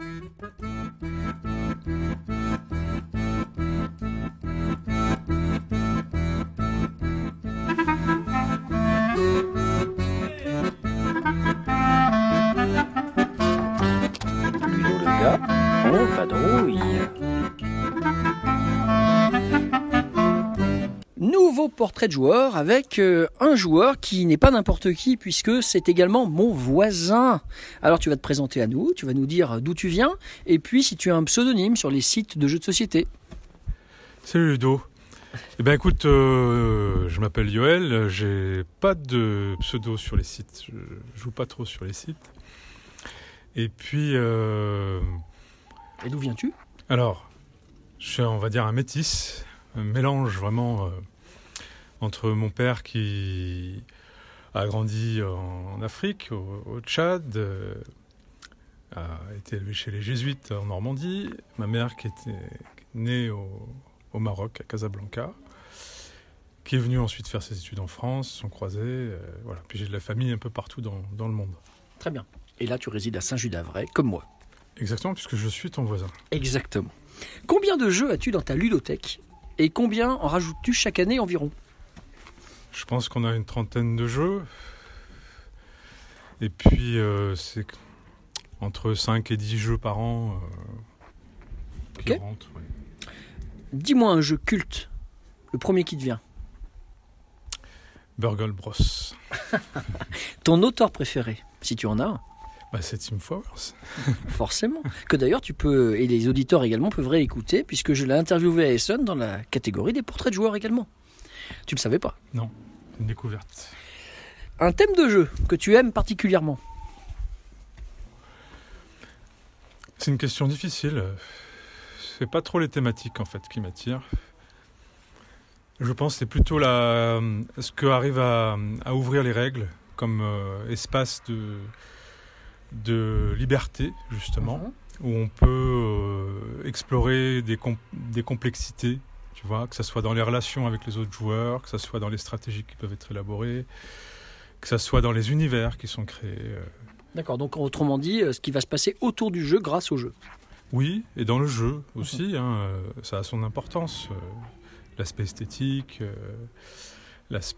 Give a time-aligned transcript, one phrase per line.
[0.00, 1.19] Thank you.
[21.80, 26.26] Portrait de joueur avec euh, un joueur qui n'est pas n'importe qui puisque c'est également
[26.26, 27.40] mon voisin.
[27.80, 30.10] Alors tu vas te présenter à nous, tu vas nous dire d'où tu viens
[30.44, 33.06] et puis si tu as un pseudonyme sur les sites de jeux de société.
[34.24, 34.82] Salut Ludo.
[35.58, 40.74] Eh ben écoute, euh, je m'appelle Yoel, j'ai pas de pseudo sur les sites, je
[41.18, 42.18] joue pas trop sur les sites.
[43.56, 45.00] Et puis, euh,
[46.04, 46.52] Et d'où viens-tu?
[46.90, 47.30] alors,
[47.98, 50.90] je suis, on va dire, un métis, un mélange vraiment
[52.00, 53.82] entre mon père qui
[54.54, 57.74] a grandi en Afrique, au, au Tchad, euh,
[58.96, 62.50] a été élevé chez les Jésuites en Normandie, ma mère qui était
[62.94, 63.68] née au,
[64.12, 65.32] au Maroc, à Casablanca,
[66.64, 69.62] qui est venue ensuite faire ses études en France, sont croisés, euh, voilà.
[69.68, 71.54] Puis j'ai de la famille un peu partout dans, dans le monde.
[71.98, 72.26] Très bien.
[72.58, 74.24] Et là tu résides à Saint-Just-d'Avray comme moi.
[74.76, 76.06] Exactement, puisque je suis ton voisin.
[76.30, 76.90] Exactement.
[77.46, 79.20] Combien de jeux as-tu dans ta ludothèque
[79.58, 81.50] et combien en rajoutes-tu chaque année environ?
[82.72, 84.42] Je pense qu'on a une trentaine de jeux.
[86.40, 87.66] Et puis, euh, c'est
[88.60, 90.40] entre 5 et 10 jeux par an
[91.96, 92.20] euh, qui Ok.
[92.20, 92.50] rentrent.
[92.56, 92.62] ouais.
[93.72, 94.88] Dis-moi un jeu culte,
[95.52, 96.20] le premier qui te vient.
[98.18, 98.72] Burgle Bros.
[100.44, 102.20] Ton auteur préféré, si tu en as un,
[102.72, 103.74] Bah, c'est Team Flowers.
[104.28, 104.82] forcément.
[105.08, 108.72] Que d'ailleurs tu peux, et les auditeurs également peuvent réécouter, puisque je l'ai interviewé à
[108.72, 110.86] Essen dans la catégorie des portraits de joueurs également.
[111.66, 112.16] Tu le savais pas.
[112.34, 112.48] Une
[113.06, 113.74] découverte.
[114.58, 116.58] Un thème de jeu que tu aimes particulièrement.
[119.98, 121.04] C'est une question difficile.
[122.18, 124.02] C'est pas trop les thématiques en fait qui m'attirent.
[125.80, 127.20] Je pense que c'est plutôt la,
[127.58, 131.58] ce que arrive à, à ouvrir les règles comme euh, espace de,
[132.72, 134.72] de liberté justement.
[135.00, 138.98] où on peut euh, explorer des, com- des complexités,
[139.40, 141.98] tu vois, que ce soit dans les relations avec les autres joueurs, que ce soit
[141.98, 143.64] dans les stratégies qui peuvent être élaborées,
[144.60, 146.36] que ce soit dans les univers qui sont créés.
[146.38, 146.60] euh.
[147.14, 149.96] D'accord, donc autrement dit, euh, ce qui va se passer autour du jeu grâce au
[149.96, 150.12] jeu.
[150.72, 154.08] Oui, et dans le jeu aussi, hein, euh, ça a son importance.
[154.98, 156.02] L'aspect esthétique,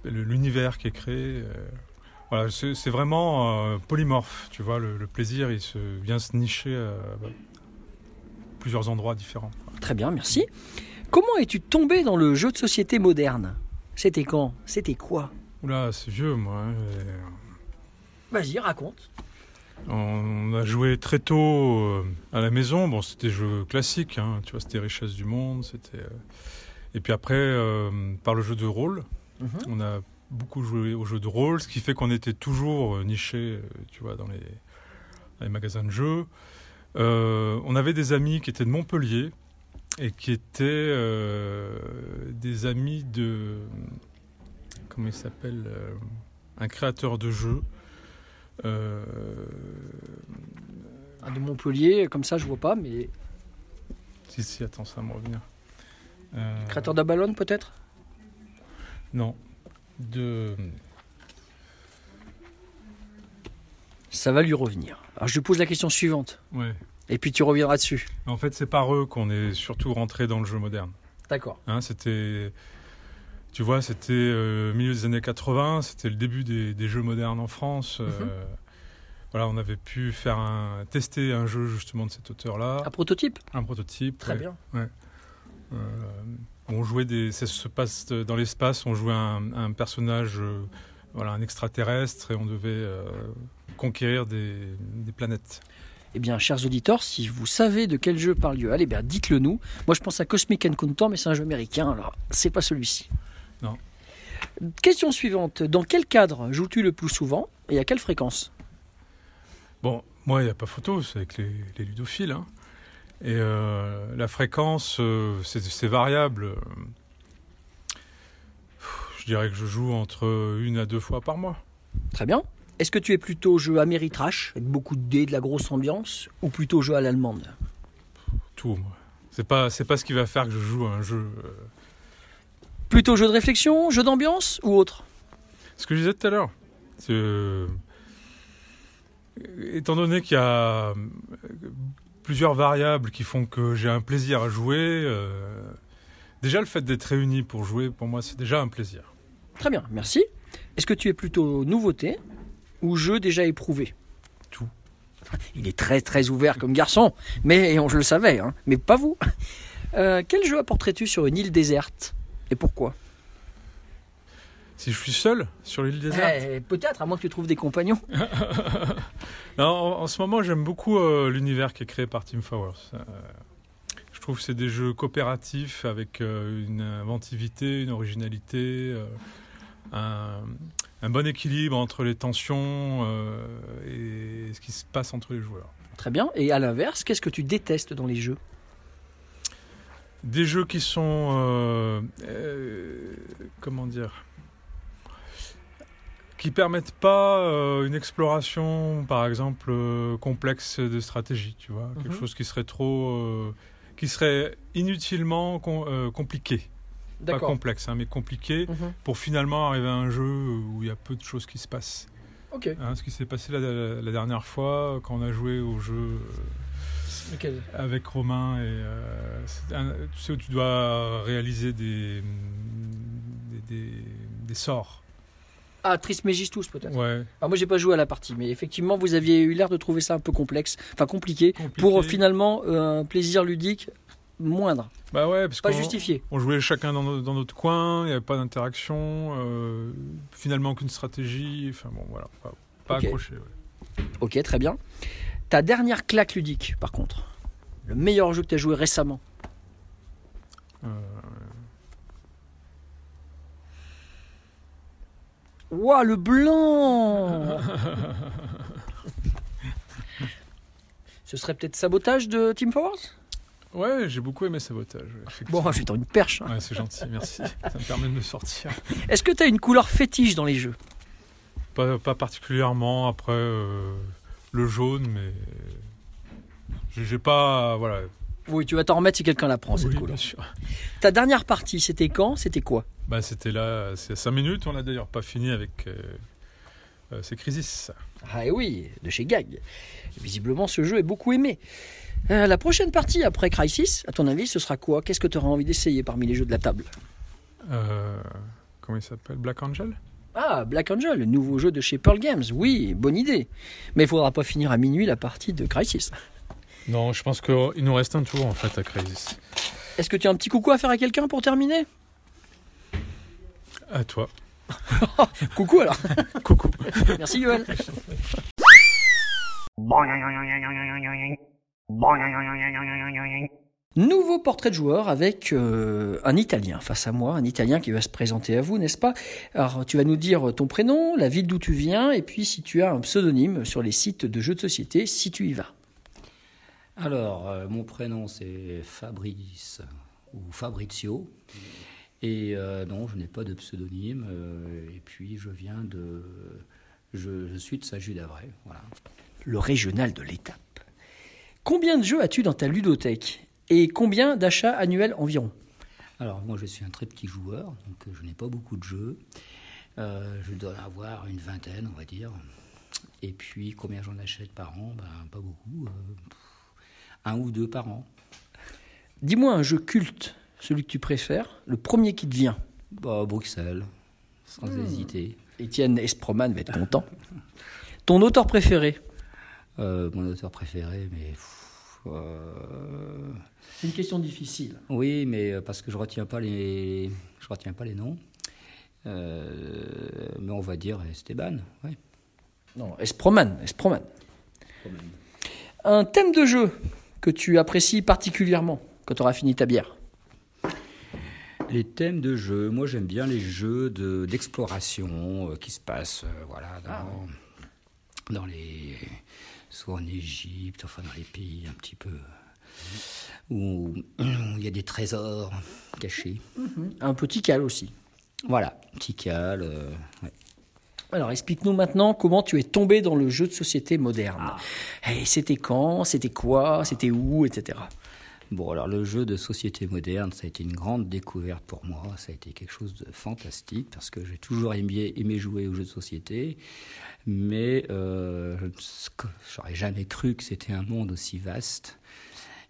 [0.04, 1.42] l'univers qui est créé.
[2.30, 6.94] voilà, c'est vraiment polymorphe, tu vois, le, le plaisir, il se, vient se nicher à
[8.60, 9.50] plusieurs endroits différents.
[9.80, 10.46] Très bien, merci.
[11.12, 13.54] Comment es-tu tombé dans le jeu de société moderne?
[13.94, 14.54] C'était quand?
[14.66, 15.30] C'était quoi?
[15.62, 16.56] Oula, c'est vieux, moi.
[16.56, 16.74] hein,
[18.32, 19.10] Vas-y, raconte.
[19.88, 22.88] On a joué très tôt euh, à la maison.
[22.88, 25.64] Bon, c'était des jeux classiques, hein, tu vois, c'était Richesse du Monde.
[25.64, 25.98] C'était.
[25.98, 26.08] euh,
[26.94, 27.90] Et puis après, euh,
[28.24, 29.04] par le jeu de rôle,
[29.40, 29.48] Mhm.
[29.68, 30.00] on a
[30.30, 34.14] beaucoup joué au jeu de rôle, ce qui fait qu'on était toujours niché, tu vois,
[34.16, 36.24] dans les, dans les magasins de jeux.
[36.96, 39.30] Euh, on avait des amis qui étaient de Montpellier
[39.98, 41.78] et qui étaient euh,
[42.32, 43.58] des amis de.
[44.88, 45.94] Comment il s'appelle euh,
[46.58, 47.62] Un créateur de jeux.
[48.64, 49.04] Euh,
[51.22, 53.08] Ah, De Montpellier, comme ça je vois pas, mais
[54.28, 55.40] si, si, attends, ça va me revenir.
[56.34, 57.72] Euh, créateur d'Abalone peut-être?
[59.12, 59.36] Non.
[59.98, 60.56] De.
[64.10, 65.02] Ça va lui revenir.
[65.16, 66.74] Alors je lui pose la question suivante, Ouais.
[67.08, 68.06] Et puis tu reviendras dessus.
[68.26, 70.90] En fait, c'est par eux qu'on est surtout rentré dans le jeu moderne.
[71.28, 71.60] D'accord.
[71.66, 72.52] Hein, c'était.
[73.52, 77.38] Tu vois, c'était euh, milieu des années 80, c'était le début des, des jeux modernes
[77.40, 77.98] en France.
[78.00, 78.28] euh, Mhm.
[79.32, 83.38] Voilà, on avait pu faire un, tester un jeu justement de cet auteur-là, Un prototype?
[83.54, 84.18] Un prototype.
[84.18, 84.38] Très ouais.
[84.38, 84.56] bien.
[85.72, 85.76] Euh,
[86.68, 88.84] on jouait des, ça se passe dans l'espace.
[88.84, 90.60] On jouait un, un personnage, euh,
[91.14, 92.86] voilà, un extraterrestre, et on devait
[93.78, 95.60] conquérir des, des planètes.
[96.14, 99.38] Eh bien, chers auditeurs, si vous savez de quel jeu parle Yoel, eh bien, dites-le
[99.38, 99.60] nous.
[99.86, 103.08] Moi, je pense à Cosmic Encounter, mais c'est un jeu américain, alors c'est pas celui-ci.
[103.62, 103.78] Non.
[104.82, 105.62] Question suivante.
[105.62, 108.52] Dans quel cadre joues-tu le plus souvent et à quelle fréquence?
[109.82, 112.32] Bon, moi, il n'y a pas photo, c'est avec les, les ludophiles.
[112.32, 112.44] hein.
[113.24, 116.54] Et euh, la fréquence, euh, c'est c'est variable.
[119.18, 121.56] Je dirais que je joue entre une à deux fois par mois.
[122.12, 122.42] Très bien.
[122.82, 126.28] Est-ce que tu es plutôt jeu Ameritrash, avec beaucoup de dés, de la grosse ambiance,
[126.42, 127.54] ou plutôt jeu à l'allemande?
[128.56, 128.96] Tout, moi.
[129.30, 131.30] C'est pas, c'est pas ce qui va faire que je joue à un jeu.
[131.44, 131.48] euh.
[132.88, 135.04] Plutôt jeu de réflexion, jeu d'ambiance ou autre?
[135.76, 136.50] Ce que je disais tout à l'heure,
[136.98, 137.68] c'est, euh,
[139.74, 140.94] étant donné qu'il y a euh,
[142.24, 144.76] plusieurs variables qui font que j'ai un plaisir à jouer.
[144.76, 145.62] euh,
[146.42, 149.14] déjà, le fait d'être réunis pour jouer, pour moi, c'est déjà un plaisir.
[149.60, 150.24] Très bien, merci.
[150.76, 152.18] Est-ce que tu es plutôt nouveauté
[152.82, 153.94] ou jeu déjà éprouvé
[154.50, 154.68] Tout.
[155.54, 157.14] Il est très très ouvert comme garçon,
[157.44, 159.16] mais on, je le savais, hein, mais pas vous.
[159.94, 162.14] Euh, quel jeu apporterais-tu sur une île déserte
[162.50, 162.94] et pourquoi?
[164.76, 167.56] Si je suis seul sur l'île déserte, Eh, Peut-être, à moins que tu trouves des
[167.56, 168.00] compagnons.
[169.58, 172.90] Non, en, en ce moment, j'aime beaucoup euh, l'univers qui est créé par Team Flowers.
[172.94, 172.98] Euh,
[174.12, 178.96] je trouve que c'est des jeux coopératifs avec euh, une inventivité, une originalité,
[179.92, 180.40] un,
[181.02, 185.68] un bon équilibre entre les tensions euh, et ce qui se passe entre les joueurs.
[185.96, 186.30] Très bien.
[186.34, 188.38] Et à l'inverse, qu'est-ce que tu détestes dans les jeux?
[190.24, 191.30] Des jeux qui sont...
[191.36, 193.14] euh, euh,
[193.60, 194.24] comment dire
[196.38, 197.38] qui permettent pas
[197.86, 199.72] une exploration, par exemple,
[200.20, 202.18] complexe de stratégie, tu vois, quelque Mhm.
[202.18, 203.54] chose qui serait trop,
[203.96, 206.68] qui serait inutilement com- compliqué,
[207.24, 208.92] pas complexe, hein, mais compliqué, Mhm.
[209.04, 211.68] pour finalement arriver à un jeu où il y a peu de choses qui se
[211.68, 212.06] passent.
[212.52, 212.68] Ok.
[212.80, 216.18] Hein, ce qui s'est passé la, la dernière fois quand on a joué au jeu
[217.44, 222.20] euh, avec Romain et euh, un- tu sais où tu dois réaliser des
[223.52, 224.04] des, des-
[224.46, 225.02] des sorts.
[225.84, 226.94] Ah, Trismegistus peut-être.
[226.94, 227.24] Ouais.
[227.40, 229.76] Alors moi j'ai pas joué à la partie, mais effectivement vous aviez eu l'air de
[229.76, 231.80] trouver ça un peu complexe, enfin compliqué, Compliqué.
[231.80, 233.88] pour euh, finalement euh, un plaisir ludique
[234.42, 236.22] moindre, Bah ouais, parce pas justifié.
[236.30, 239.92] On jouait chacun dans, dans notre coin, il n'y avait pas d'interaction, euh,
[240.32, 242.28] finalement aucune stratégie, enfin bon voilà,
[242.86, 243.34] pas, accroché.
[243.34, 244.04] ouais.
[244.20, 244.76] Ok, très bien.
[245.48, 247.24] Ta dernière claque ludique, par contre,
[247.86, 249.20] le meilleur jeu que tu as joué récemment.
[250.84, 250.88] Euh,
[255.70, 257.58] Ouah, le blanc
[261.24, 263.16] Ce serait peut-être sabotage de Team Force?
[263.74, 265.08] Ouais, j'ai beaucoup aimé Sabotage.
[265.50, 266.42] Bon, je suis dans une perche.
[266.42, 266.50] hein.
[266.50, 267.36] Ouais, c'est gentil, merci.
[267.62, 268.70] Ça me permet de me sortir.
[269.08, 270.74] Est-ce que tu as une couleur fétiche dans les jeux?
[271.74, 273.94] Pas, pas particulièrement après euh,
[274.52, 275.32] le jaune, mais
[276.94, 277.76] j'ai j'ai pas.
[277.76, 278.00] Voilà.
[278.48, 280.08] Oui, tu vas t'en remettre si quelqu'un la prend, cette Oui, couleur.
[280.08, 280.44] bien sûr.
[281.00, 282.36] Ta dernière partie, c'était quand?
[282.36, 282.84] C'était quoi?
[283.08, 285.94] Bah, c'était là, c'est 5 minutes, on l'a d'ailleurs pas fini avec euh,
[287.12, 287.90] euh, ces Crisis.
[288.32, 289.60] Ah oui, de chez Gag.
[290.20, 291.58] Visiblement, ce jeu est beaucoup aimé.
[292.30, 295.02] Euh, la prochaine partie après Crisis, à ton avis, ce sera quoi?
[295.02, 296.84] Qu'est-ce que tu auras envie d'essayer parmi les jeux de la table?
[297.70, 298.16] Euh,
[298.80, 299.36] comment il s'appelle?
[299.36, 299.96] Black Angel?
[300.34, 302.44] Ah, Black Angel, le nouveau jeu de chez Pearl Games.
[302.54, 303.48] Oui, bonne idée.
[303.96, 306.10] Mais il faudra pas finir à minuit la partie de Crisis.
[306.88, 309.38] Non, je pense qu'il nous reste un tour en fait à Crisis.
[309.98, 311.86] Est-ce que tu as un petit coucou à faire à quelqu'un pour terminer?
[313.92, 314.28] À toi.
[315.54, 315.98] Coucou alors.
[316.42, 316.70] Coucou.
[317.18, 317.66] Merci Yoel.
[323.94, 328.00] Nouveau portrait de joueur avec euh, un Italien face à moi, un Italien qui va
[328.00, 329.12] se présenter à vous, n'est-ce pas?
[329.54, 332.62] Alors tu vas nous dire ton prénom, la ville d'où tu viens, et puis si
[332.62, 335.74] tu as un pseudonyme sur les sites de jeux de société, si tu y vas.
[336.96, 339.82] Alors, euh, mon prénom c'est Fabrice
[340.32, 341.30] ou Fabrizio.
[342.22, 344.26] Et euh, non, je n'ai pas de pseudonyme.
[344.94, 346.24] et puis, je viens de.
[347.12, 348.48] Je, je suis de Saint-Just-d'Avray.
[348.64, 348.80] Voilà.
[349.44, 350.71] Le régional de l'étape.
[351.64, 355.50] Combien de jeux as-tu dans ta ludothèque Et combien d'achats annuels environ?
[356.18, 358.84] Alors, moi, je suis un très petit joueur, donc euh, je n'ai pas beaucoup de
[358.84, 359.18] jeux.
[359.98, 362.30] Euh, je dois avoir une vingtaine, on va dire.
[363.22, 364.92] Et puis, combien j'en achète par an?
[364.96, 365.86] Ben, Pas beaucoup.
[365.86, 365.90] euh,
[367.24, 368.04] un ou deux par an.
[369.22, 372.56] Dis-moi un jeu culte, celui que tu préfères, le premier qui te vient.
[372.90, 373.84] Bah, Bruxelles,
[374.44, 375.36] sans hésiter.
[375.58, 377.04] Étienne Esproman va être content.
[378.06, 378.98] Ton auteur préféré?
[379.78, 381.30] Euh, mon auteur préféré, mais.
[381.30, 383.32] pff, euh,
[383.78, 384.78] C'est une question difficile.
[384.88, 387.10] Oui, mais euh, parce que je retiens pas les,
[387.40, 388.16] je retiens pas les noms.
[389.06, 391.58] Euh, mais on va dire Esteban.
[391.82, 391.96] Ouais.
[392.76, 394.02] Non, Esproman, Esproman.
[395.84, 396.70] Un thème de jeu
[397.20, 399.96] que tu apprécies particulièrement quand tu auras fini ta bière?
[401.70, 406.24] Les thèmes de jeu, moi j'aime bien les jeux de d'exploration euh, qui se passent,
[406.46, 408.96] voilà, dans, dans les,
[409.72, 412.10] soit en Égypte, enfin dans les pays un petit peu
[413.50, 415.50] où où il y a des trésors
[415.98, 416.40] cachés.
[417.00, 417.92] Un petit cal aussi.
[418.48, 419.62] Voilà, Tikal.
[419.62, 419.90] euh,
[420.22, 420.32] ouais.
[421.12, 424.52] Alors explique-nous maintenant comment tu es tombé dans le jeu de société moderne.
[425.10, 426.04] Et c'était quand?
[426.04, 426.84] C'était quoi?
[426.84, 427.44] C'était où?
[427.46, 427.78] Etc.
[428.52, 432.02] Bon, alors le jeu de société moderne, ça a été une grande découverte pour moi.
[432.18, 435.72] Ça a été quelque chose de fantastique parce que j'ai toujours aimé, aimé jouer aux
[435.72, 436.58] jeux de société.
[437.26, 438.58] Mais euh,
[439.54, 441.98] j'aurais jamais cru que c'était un monde aussi vaste.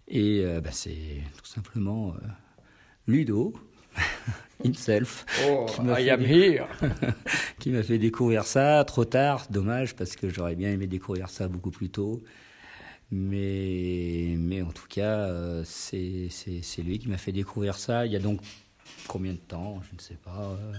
[0.07, 2.27] Et euh, bah, c'est tout simplement euh,
[3.07, 3.53] Ludo,
[4.63, 6.67] himself, Oh, qui m'a I fait am des- here.
[7.59, 9.47] qui m'a fait découvrir ça trop tard.
[9.49, 12.23] Dommage parce que j'aurais bien aimé découvrir ça beaucoup plus tôt.
[13.11, 16.29] Mais, mais en tout cas, euh, c'est
[16.83, 18.05] lui qui m'a fait découvrir ça.
[18.05, 18.39] Il y a donc
[19.07, 20.55] combien de temps Je ne sais pas.
[20.59, 20.73] euh,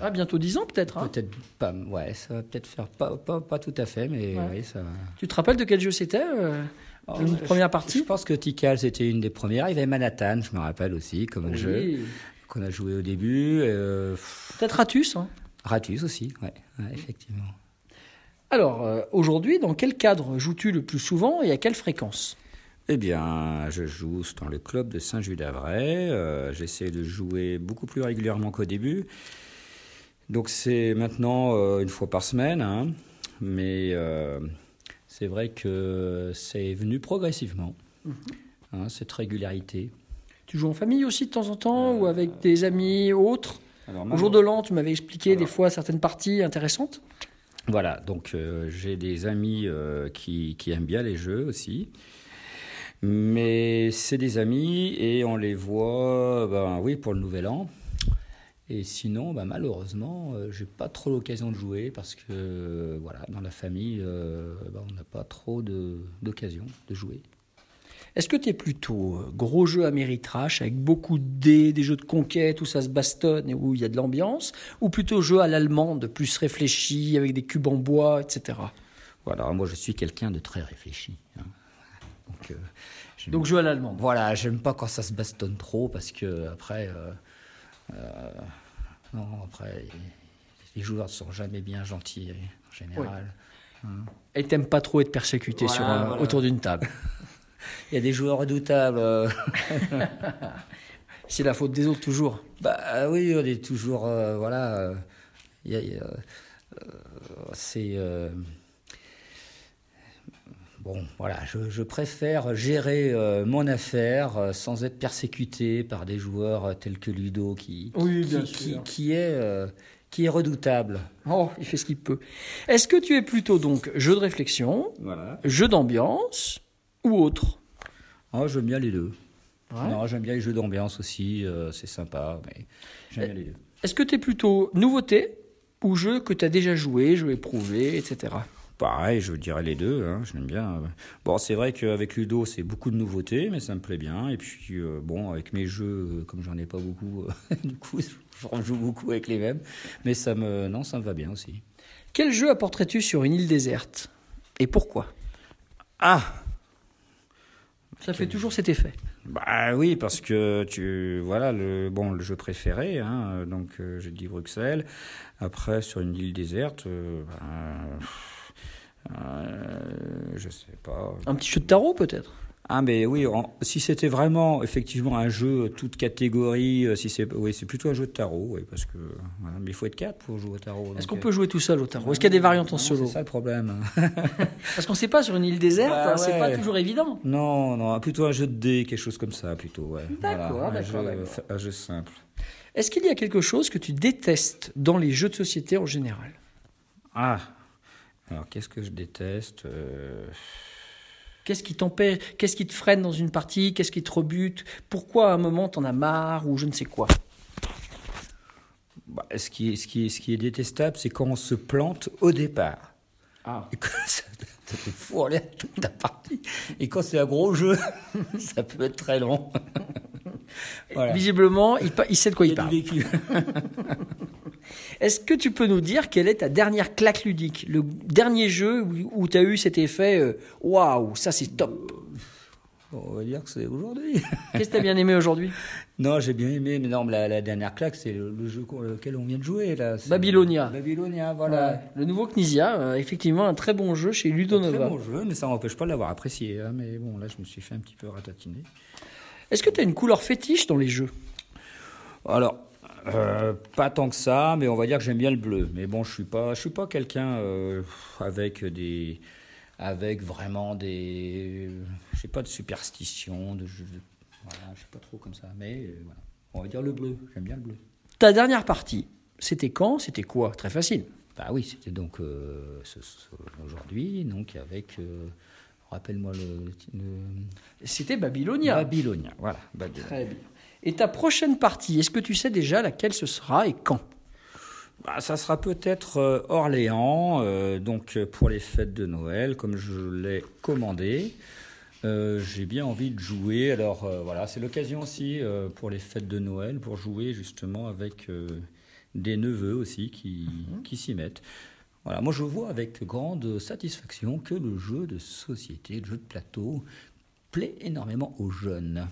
[0.00, 0.98] Ah, bientôt 10 ans peut-être.
[0.98, 1.08] hein.
[1.12, 1.72] Peut-être pas.
[1.72, 4.46] Ouais, ça va peut-être faire pas, pas, pas tout à fait, mais Ouais.
[4.52, 4.82] oui, ça.
[5.18, 6.62] Tu te rappelles de quel jeu c'était euh,
[7.08, 7.98] Oh, Une je- première partie?
[8.00, 9.68] Je pense que Tikal c'était une des premières.
[9.68, 11.56] Il y avait Manhattan, je me rappelle aussi, comme Oui.
[11.56, 11.98] jeu
[12.48, 13.60] qu'on a joué au début.
[13.62, 14.16] Euh,
[14.58, 15.14] Peut-être Ratus.
[15.14, 15.28] hein.
[15.62, 17.44] Ratus aussi, ouais, ouais, effectivement.
[18.50, 22.36] Alors, euh, aujourd'hui, dans quel cadre joues-tu le plus souvent et à quelle fréquence?
[22.88, 26.08] Eh bien, je joue dans le club de Saint-Just-d'Avray.
[26.10, 29.06] Euh, J'essaie de jouer beaucoup plus régulièrement qu'au début.
[30.30, 32.88] Donc c'est maintenant euh, une fois par semaine, hein.
[33.40, 34.40] mais euh,
[35.06, 37.74] c'est vrai que c'est venu progressivement,
[38.72, 39.90] hein, cette régularité.
[40.46, 43.60] Tu joues en famille aussi de temps en temps ou avec des amis autres?
[43.88, 47.00] Alors, Au jour de l'an, tu m'avais expliqué des fois certaines parties intéressantes?
[47.68, 51.88] Voilà, donc euh, j'ai des amis euh, qui, aiment bien les jeux aussi.
[53.02, 57.68] Mais c'est des amis et on les voit, ben oui, pour le nouvel an.
[58.68, 63.20] Et sinon, ben, malheureusement, euh, j'ai pas trop l'occasion de jouer parce que, euh, voilà,
[63.28, 65.60] dans la famille, ben, on n'a pas trop
[66.22, 67.20] d'occasion de jouer.
[68.14, 71.96] Est-ce que tu es plutôt euh, gros jeu Ameritrash avec beaucoup de dés, des jeux
[71.96, 75.20] de conquête où ça se bastonne et où il y a de l'ambiance, ou plutôt
[75.20, 78.58] jeu à l'allemande, plus réfléchi, avec des cubes en bois, etc.
[79.26, 81.18] Voilà, moi je suis quelqu'un de très réfléchi.
[81.38, 81.42] hein.
[82.28, 83.96] Donc, euh, Donc jeu à l'allemande.
[84.00, 87.12] Voilà, j'aime pas quand ça se bastonne trop parce que après, euh,
[87.94, 88.30] euh,
[89.14, 89.84] non, après,
[90.74, 93.32] les joueurs sont jamais bien gentils en général.
[94.34, 96.20] Et t'aimes pas trop être persécuté Voilà, sur voilà.
[96.22, 96.88] autour d'une table.
[97.90, 98.98] Il y a des joueurs redoutables.
[98.98, 99.28] euh,
[101.28, 102.42] C'est la faute des autres toujours.
[102.60, 104.94] bah oui, on est toujours, euh, voilà, euh,
[105.66, 106.00] euh,
[107.52, 108.28] c'est euh,
[110.80, 116.16] Bon, voilà, je, je préfère gérer euh, mon affaire euh, sans être persécuté par des
[116.18, 118.82] joueurs euh, tels que Ludo qui, Oui, qui, bien qui, sûr.
[118.84, 119.66] qui est, euh,
[120.12, 121.00] qui est redoutable.
[121.28, 122.20] Oh, il fait ce qu'il peut.
[122.68, 125.40] Est-ce que tu es plutôt donc jeu de réflexion, Voilà.
[125.42, 126.60] jeu d'ambiance
[127.06, 127.58] ou autre
[128.32, 129.12] Oh, j'aime bien les deux.
[129.72, 129.88] Ouais.
[129.88, 132.66] Non, j'aime bien les jeux d'ambiance aussi, euh, c'est sympa, mais
[133.10, 133.54] j'aime bien les deux.
[133.82, 135.38] Est-ce que tu es plutôt nouveauté
[135.82, 138.34] ou jeu que tu as déjà joué, jeu éprouvé, etc.
[138.78, 140.82] Pareil, je dirais les deux, hein, j'aime bien.
[141.24, 144.28] Bon, c'est vrai qu'avec Ludo, c'est beaucoup de nouveautés, mais ça me plaît bien.
[144.28, 147.76] Et puis, euh, bon, avec mes jeux, euh, comme j'en ai pas beaucoup, euh, du
[147.76, 148.00] coup,
[148.40, 149.60] je rejoue beaucoup avec les mêmes.
[150.04, 151.62] Mais ça me, non, ça me va bien aussi.
[152.12, 154.10] Quel jeu apporterais-tu sur une île déserte?
[154.58, 155.06] Et pourquoi?
[155.98, 156.22] Ah
[158.00, 158.92] Ça fait toujours cet effet.
[159.24, 164.10] Bah oui, parce que tu voilà le bon le jeu préféré, hein, donc euh, j'ai
[164.12, 164.84] dit Bruxelles.
[165.40, 169.80] Après sur une île déserte, euh, ben, euh,
[170.36, 171.14] je sais pas.
[171.26, 172.32] Un petit jeu de tarot peut-être?
[172.68, 177.32] Ah mais oui, en- si c'était vraiment effectivement un jeu toute catégorie, euh, si c'est
[177.32, 178.98] oui c'est plutôt un jeu de tarot, oui parce que
[179.40, 180.94] voilà, mais il faut être quatre pour jouer au tarot.
[180.98, 182.10] Est-ce qu'on euh, peut jouer tout seul au tarot?
[182.10, 183.06] Est-ce qu'il y a des variantes en solo?
[183.06, 183.76] C'est ça le problème.
[184.74, 187.20] Parce qu'on ne sait pas sur une île déserte, Bah hein, c'est pas toujours évident.
[187.24, 189.82] non non, plutôt un jeu de dés, quelque chose comme ça plutôt.
[189.84, 190.02] Ouais.
[190.20, 191.06] D'accord, Voilà, d'accord.
[191.48, 192.12] Un jeu simple.
[192.74, 195.86] Est-ce qu'il y a quelque chose que tu détestes dans les jeux de société en
[195.86, 196.32] général?
[197.14, 197.38] Ah,
[198.28, 200.26] alors qu'est-ce que je déteste euh,
[201.46, 204.64] Qu'est-ce qui t'empêche Qu'est-ce qui te freine dans une partie Qu'est-ce qui te rebute?
[204.90, 207.06] Pourquoi à un moment t'en as marre ou je ne sais quoi?
[209.06, 211.54] Bah, ce, qui est, ce, qui est, ce qui est détestable, c'est quand on se
[211.54, 212.94] plante au départ.
[213.44, 213.68] Ah.
[213.72, 214.24] Et que ça,
[214.66, 216.42] ça te fout en l'air toute partie.
[216.80, 217.78] Et quand c'est un gros jeu,
[218.40, 219.52] ça peut être très long.
[220.94, 221.12] Voilà.
[221.12, 222.70] Visiblement, il, sait de quoi il, Il parle.
[225.00, 228.84] Est-ce que tu peux nous dire quelle est ta dernière claque ludique Le dernier jeu
[229.12, 231.92] où, tu as eu cet effet euh, waouh, ça c'est top
[232.92, 234.22] On va dire que c'est aujourd'hui.
[234.52, 235.50] Qu'est-ce que tu as bien aimé aujourd'hui?
[235.98, 239.16] Non, j'ai bien aimé, mais non, la, la dernière claque, c'est le, le jeu auquel
[239.16, 239.76] on vient de jouer.
[239.76, 239.96] Là.
[240.08, 240.66] Babylonia.
[240.66, 241.82] Babylonia, voilà.
[241.94, 244.88] Le nouveau Knizia, euh, effectivement un très bon jeu chez Très Ludonova.
[244.88, 246.60] bon jeu, mais ça n'empêche pas de l'avoir apprécié.
[246.60, 248.62] hein, mais bon, là, je me suis fait un petit peu ratatiner.
[249.50, 251.10] Est-ce que tu as une couleur fétiche dans les jeux?
[252.28, 252.58] Alors,
[253.06, 255.68] euh, pas tant que ça, mais on va dire que j'aime bien le bleu.
[255.74, 257.82] Mais bon, je suis pas, je suis pas quelqu'un euh,
[258.18, 259.20] avec des,
[259.78, 261.70] avec vraiment des,
[262.20, 263.54] j'ai pas de superstition.
[263.54, 263.84] De, je-
[264.44, 266.20] Voilà, je sais pas trop comme ça, mais euh, voilà.
[266.54, 267.16] On va dire le bleu.
[267.34, 267.76] J'aime bien le bleu.
[268.18, 269.06] Ta dernière partie,
[269.38, 269.98] c'était quand?
[270.00, 270.50] C'était quoi?
[270.52, 271.04] Très facile.
[271.36, 273.28] Bah oui, c'était donc ce- ce-
[273.64, 274.96] aujourd'hui, donc avec.
[275.90, 276.72] Rappelle-moi le.
[276.98, 277.00] le-
[277.84, 278.76] C'était Babylonia.
[278.76, 279.30] Babylonia.
[279.38, 279.58] Voilà.
[280.06, 280.36] Très bien.
[280.82, 284.00] Et ta prochaine partie, est-ce que tu sais déjà laquelle ce sera et quand?
[285.04, 289.76] Bah, ça sera peut-être euh, Orléans, euh, donc euh, pour les fêtes de Noël, comme
[289.76, 291.34] je l'ai commandé.
[292.04, 293.70] Euh, J'ai bien envie de jouer.
[293.72, 297.88] Alors euh, voilà, c'est l'occasion aussi euh, pour les fêtes de Noël, pour jouer justement
[297.88, 298.28] avec
[299.14, 300.48] des neveux aussi qui,
[300.84, 301.42] qui s'y mettent.
[302.06, 306.22] Voilà, moi je vois avec grande satisfaction que le jeu de société, le jeu de
[306.22, 306.84] plateau,
[307.50, 309.06] plaît énormément aux jeunes.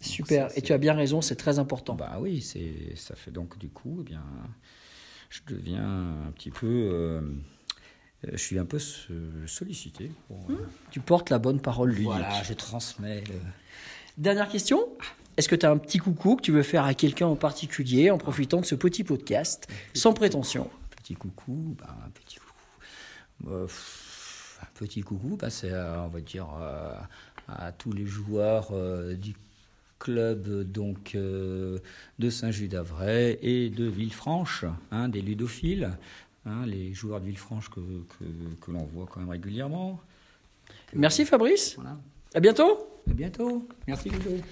[0.00, 0.50] Super.
[0.50, 1.94] ça, et tu as bien raison, c'est très important.
[1.94, 4.22] Bah oui, c'est ça fait donc du coup, eh bien,
[5.28, 7.20] je deviens un petit peu, euh,
[8.32, 9.12] je suis un peu so-
[9.46, 10.10] sollicité.
[10.26, 10.54] pour, euh,
[10.90, 12.06] Tu portes la bonne parole, ludique.
[12.06, 13.20] voilà, je transmets.
[13.28, 13.34] le-
[14.16, 14.88] Dernière question.
[15.36, 18.10] Est-ce que tu as un petit coucou que tu veux faire à quelqu'un en particulier
[18.10, 20.70] en profitant de ce petit podcast, sans prétention?
[21.08, 23.50] Petit coucou, bah, un petit coucou.
[23.50, 26.92] Euh, pff, un petit coucou, bah, c'est, euh, on va dire, euh,
[27.48, 29.34] à tous les joueurs euh, du
[29.98, 31.78] club donc euh,
[32.18, 35.96] de Saint-Just-d'Avray et de Villefranche, hein, des ludophiles,
[36.44, 38.24] hein, les joueurs de Villefranche que, que,
[38.60, 39.98] que l'on voit quand même régulièrement.
[40.88, 41.74] Que- Merci Fabrice.
[41.76, 41.96] Voilà.
[42.34, 42.86] À bientôt.
[43.10, 43.66] À bientôt.
[43.86, 44.30] Merci Ludo.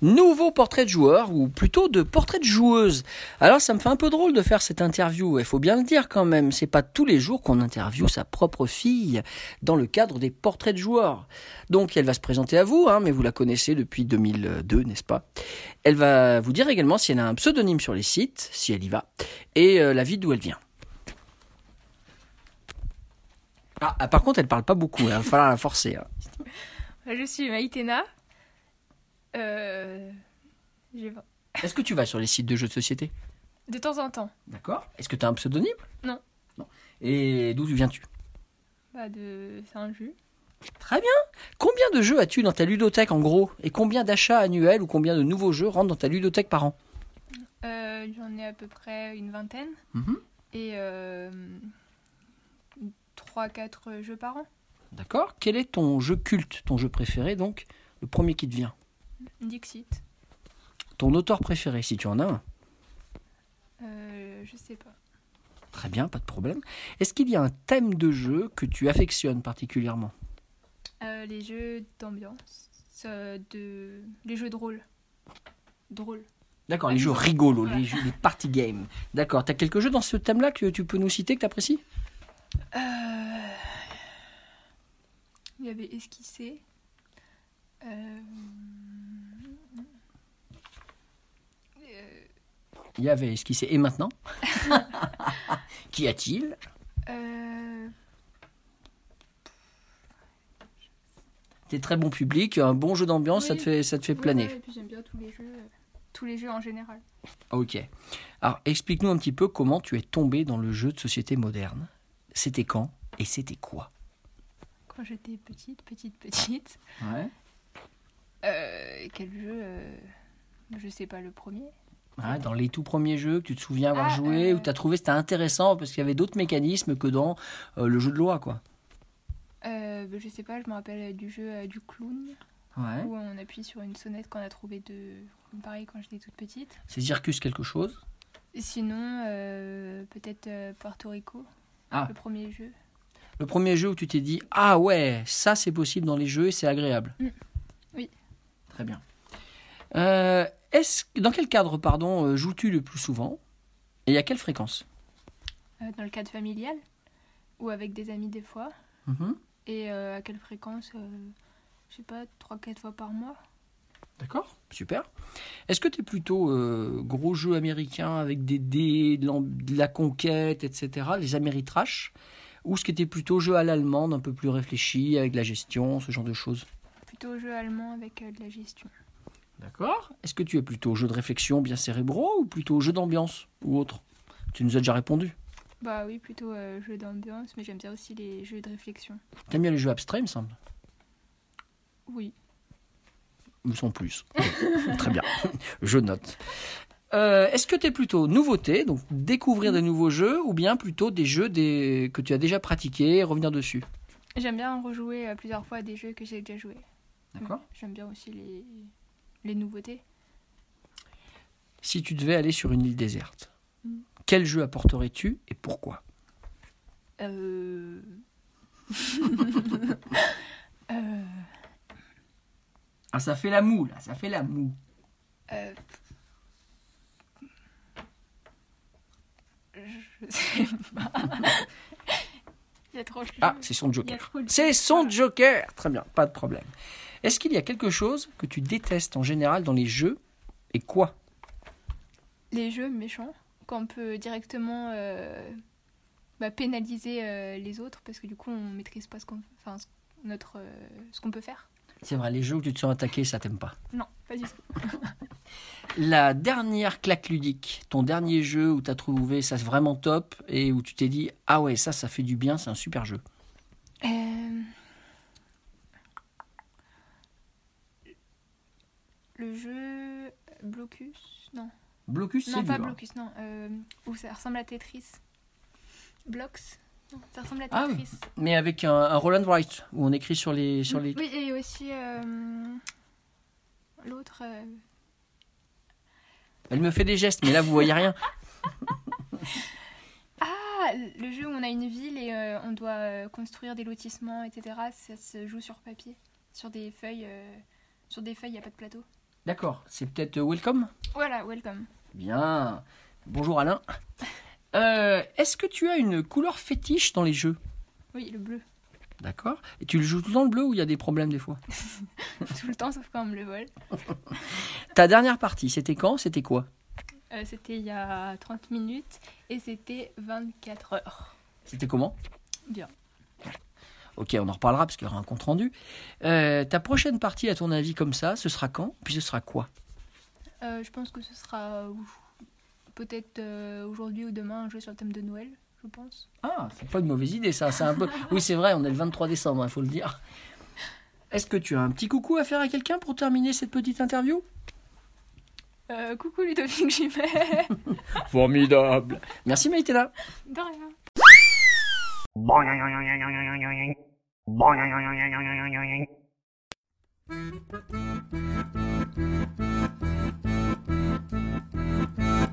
[0.00, 3.02] Nouveau portrait de joueur, ou plutôt de portrait de joueuse.
[3.40, 5.82] Alors ça me fait un peu drôle de faire cette interview, il faut bien le
[5.82, 9.22] dire quand même, c'est pas tous les jours qu'on interviewe sa propre fille
[9.62, 11.26] dans le cadre des portraits de joueurs.
[11.68, 15.02] Donc elle va se présenter à vous, hein, mais vous la connaissez depuis 2002, n'est-ce
[15.02, 15.24] pas?
[15.82, 18.84] Elle va vous dire également si elle a un pseudonyme sur les sites, si elle
[18.84, 19.06] y va,
[19.56, 20.58] et euh, la ville d'où elle vient.
[23.80, 25.96] Ah, ah, par contre elle parle pas beaucoup, il va falloir la forcer.
[25.96, 26.06] hein.
[27.06, 28.02] Je suis Maïtena.
[29.36, 30.10] Euh,
[30.94, 31.24] j'ai vingt-
[31.62, 33.10] Est-ce que tu vas sur les sites de jeux de société
[33.68, 34.30] De temps en temps.
[34.46, 34.86] D'accord.
[34.98, 35.72] Est-ce que tu as un pseudonyme
[36.04, 36.18] Non.
[36.56, 36.66] Non.
[37.00, 38.02] Et d'où viens-tu
[38.94, 39.62] Bah de...
[39.92, 40.14] Jus.
[40.80, 41.10] Très bien.
[41.58, 43.50] Combien de jeux as-tu dans ta ludothèque en gros?
[43.62, 46.76] Et combien d'achats annuels ou combien de nouveaux jeux rentrent dans ta ludothèque par an?
[47.64, 49.68] Euh, J'en ai à peu près une vingtaine.
[49.94, 50.16] Mhm.
[50.54, 51.30] Et euh,
[53.16, 54.46] 3-4 jeux par an.
[54.92, 55.36] D'accord.
[55.38, 57.66] Quel est ton jeu culte, ton jeu préféré donc?
[58.00, 58.74] Le premier qui te vient.
[59.40, 60.02] Dixit.
[60.96, 62.42] Ton auteur préféré, si tu en as un.
[63.82, 64.94] Euh, je sais pas.
[65.70, 66.60] Très bien, pas de problème.
[66.98, 70.10] Est-ce qu'il y a un thème de jeu que tu affectionnes particulièrement?
[71.02, 72.70] Euh, les jeux d'ambiance.
[73.04, 74.02] euh, de...
[74.24, 74.80] Les jeux de rôle.
[75.90, 76.24] Drôle.
[76.68, 77.76] D'accord, Ah, les jeux rigolos, Ouais.
[77.78, 78.86] les jeux les party games.
[79.14, 79.44] D'accord.
[79.44, 81.78] T'as quelques jeux dans ce thème-là que tu peux nous citer que t'apprécies?
[82.74, 82.78] Euh,
[85.60, 86.60] Il y avait esquissé.
[87.86, 88.20] Euh,
[92.98, 93.68] Il y avait esquissé.
[93.70, 94.08] Et maintenant
[95.90, 96.56] Qu'y a-t-il?
[97.08, 97.88] Euh,
[101.68, 104.20] T'es très bon public, un bon jeu d'ambiance, ça, te fait, ça te fait oui,
[104.20, 104.46] planer.
[104.46, 105.52] ouais, et puis j'aime bien tous les jeux,
[106.14, 106.98] tous les jeux en général.
[107.50, 107.76] Ok.
[108.40, 111.86] Alors, explique-nous un petit peu comment tu es tombé dans le jeu de société moderne.
[112.32, 113.90] C'était quand et c'était quoi?
[114.88, 116.78] Quand j'étais petite, petite, petite.
[117.02, 117.28] Ouais.
[118.44, 119.96] Euh, quel jeu euh,
[120.78, 121.66] Je sais pas le premier?
[122.42, 124.56] Dans les tout premiers jeux que tu te souviens avoir Ah, joué, euh.
[124.56, 127.36] où tu as trouvé c'était intéressant parce qu'il y avait d'autres mécanismes que dans
[127.78, 128.60] euh, le jeu de loi, quoi.
[129.66, 132.16] Euh, bah, je sais pas, je me rappelle du jeu euh, du clown
[132.76, 133.02] Ouais.
[133.06, 135.14] où on appuie sur une sonnette qu'on a trouvé de
[135.64, 136.78] pareil quand j'étais toute petite.
[136.86, 138.00] C'est Circus quelque chose
[138.54, 139.24] Et sinon,
[140.10, 141.44] peut-être Porto Rico,
[141.90, 142.06] Ah.
[142.08, 142.70] le premier jeu.
[143.40, 146.48] Le premier jeu où tu t'es dit Ah ouais, ça c'est possible dans les jeux
[146.48, 147.14] et c'est agréable.
[147.18, 147.26] Mm.
[147.94, 148.10] Oui.
[148.68, 149.00] Très bien.
[149.96, 153.38] Euh, est-ce, dans quel cadre, pardon, euh, joues-tu le plus souvent
[154.06, 154.86] Et à quelle fréquence?
[155.82, 156.76] Euh, dans le cadre familial
[157.58, 158.70] ou avec des amis des fois.
[159.06, 159.36] Mhm.
[159.66, 161.08] Et euh, à quelle fréquence euh,
[161.90, 163.36] Je sais pas, 3-4 fois par mois.
[164.18, 165.04] D'accord, super.
[165.68, 170.64] Est-ce que tu es plutôt euh, gros jeu américain avec des dés, de, la conquête,
[170.64, 172.12] etc., les Ameritrash?
[172.64, 175.36] Ou est-ce que tu es plutôt jeu à l'allemande, un peu plus réfléchi, avec de
[175.36, 176.66] la gestion, ce genre de choses?
[177.06, 178.88] Plutôt jeu allemand avec de la gestion.
[179.58, 180.12] D'accord.
[180.22, 183.78] Est-ce que tu es plutôt jeu de réflexion bien cérébraux ou plutôt jeu d'ambiance ou
[183.78, 184.02] autre?
[184.54, 185.36] Tu nous as déjà répondu.
[185.82, 189.18] Bah oui, plutôt euh, jeu d'ambiance, mais j'aime bien aussi les jeux de réflexion.
[189.48, 190.48] T'aimes bien les jeux abstraits, il me semble?
[192.12, 192.32] Oui.
[193.64, 194.24] Ou sans plus.
[194.98, 195.22] Très bien.
[195.82, 196.38] Je note.
[197.14, 201.10] Euh, Est-ce que tu es plutôt nouveauté, donc découvrir des nouveaux jeux, ou bien plutôt
[201.10, 202.10] des jeux des...
[202.12, 203.82] que tu as déjà pratiqués et revenir dessus?
[204.36, 206.76] J'aime bien rejouer euh, plusieurs fois des jeux que j'ai déjà joués.
[207.34, 207.60] D'accord.
[207.72, 208.64] J'aime bien aussi les,
[209.44, 210.02] les nouveautés.
[211.80, 213.50] Si tu devais aller sur une île déserte,
[213.84, 213.98] Mm.
[214.26, 216.02] quel jeu apporterais-tu et pourquoi?
[217.20, 218.02] Euh...
[220.90, 221.24] euh...
[223.12, 224.72] Ah, ça fait la moue, là, ça fait la moue.
[225.52, 225.74] euh,
[229.74, 231.12] Je sais pas.
[232.92, 234.18] Il y a trop de Ah, c'est son joker.
[234.34, 236.64] de C'est son joker Très bien, pas de problème.
[237.22, 240.18] Est-ce qu'il y a quelque chose que tu détestes en général dans les jeux
[240.74, 241.14] et quoi
[242.52, 243.32] Les jeux méchants,
[243.66, 245.50] qu'on peut directement euh,
[246.40, 249.76] bah, pénaliser euh, les autres parce que du coup on maîtrise pas ce qu'on enfin,
[250.24, 250.70] notre, euh,
[251.12, 251.68] ce qu'on peut faire.
[252.02, 253.74] C'est vrai, les jeux où tu te sens attaqué, ça t'aime pas.
[253.92, 254.88] Non, pas du tout.
[255.98, 260.70] La dernière claque ludique, ton dernier jeu où tu as trouvé ça vraiment top et
[260.70, 263.20] où tu t'es dit Ah ouais, ça, ça fait du bien, c'est un super jeu.
[264.04, 264.60] Euh,
[269.38, 271.70] Le jeu Blocus Non,
[272.08, 272.86] Blocus, c'est non pas dur.
[272.86, 273.30] Blocus, non.
[273.38, 273.68] Euh,
[274.06, 275.04] où ça ressemble à Tetris.
[276.26, 276.60] Blocks
[277.12, 277.86] Non, ça ressemble à Ah.
[277.88, 278.10] Tetris.
[278.36, 280.82] Mais avec un, un roll and write, où on écrit sur les.
[280.84, 281.14] Sur les...
[281.16, 282.20] Oui, et aussi euh,
[284.04, 284.42] l'autre.
[284.44, 284.64] euh,
[286.70, 288.14] Elle me fait des gestes, mais là, vous voyez rien.
[290.40, 293.82] Ah, le jeu où on a une ville et euh, on doit euh, construire des
[293.84, 294.76] lotissements, etc.
[294.92, 296.16] Ça se joue sur papier,
[296.52, 297.24] sur des feuilles.
[297.26, 297.56] euh,
[298.08, 299.02] sur des feuilles, il n'y a pas de plateau.
[299.48, 300.86] D'accord, c'est peut-être euh, Welcome?
[301.14, 301.86] Voilà, welcome.
[302.12, 302.84] Bien.
[303.24, 303.80] Bonjour Alain.
[304.76, 307.56] Euh, Est-ce que tu as une couleur fétiche dans les jeux?
[308.14, 308.60] Oui, le bleu.
[309.22, 309.56] D'accord.
[309.80, 311.38] Et tu le joues tout dans le bleu ou il y a des problèmes des
[311.38, 311.58] fois?
[312.60, 313.64] Tout le temps, sauf quand on me le vole.
[314.94, 316.18] Ta dernière partie, c'était quand?
[316.18, 316.66] C'était quoi?
[317.32, 321.34] Euh, c'était il y a 30 minutes et c'était 24 heures.
[321.64, 322.14] C'était comment?
[322.68, 322.88] Bien.
[324.18, 325.70] Ok, on en reparlera parce qu'il y aura un compte rendu.
[326.24, 329.40] Euh, ta prochaine partie, à ton avis, comme ça, ce sera quand Puis ce sera
[329.40, 329.68] quoi
[330.62, 331.92] Euh, je pense que ce sera euh,
[332.96, 335.46] peut-être euh, aujourd'hui ou demain un jeu sur le thème de Noël,
[335.84, 336.28] je pense.
[336.42, 337.70] Ah, c'est pas une mauvaise idée ça.
[337.70, 338.08] C'est un peu.
[338.32, 340.20] Oui, c'est vrai, on est le 23 décembre, il faut le dire.
[341.30, 344.00] Est-ce que tu as un petit coucou à faire à quelqu'un pour terminer cette petite
[344.00, 344.42] interview
[345.92, 347.68] Euh, coucou Ludovic Jumet
[348.28, 349.20] Formidable.
[349.46, 350.10] Merci Maïtena.
[350.46, 350.88] De rien.
[354.48, 356.06] Boing.
[357.28, 357.68] Thank
[362.18, 362.47] you.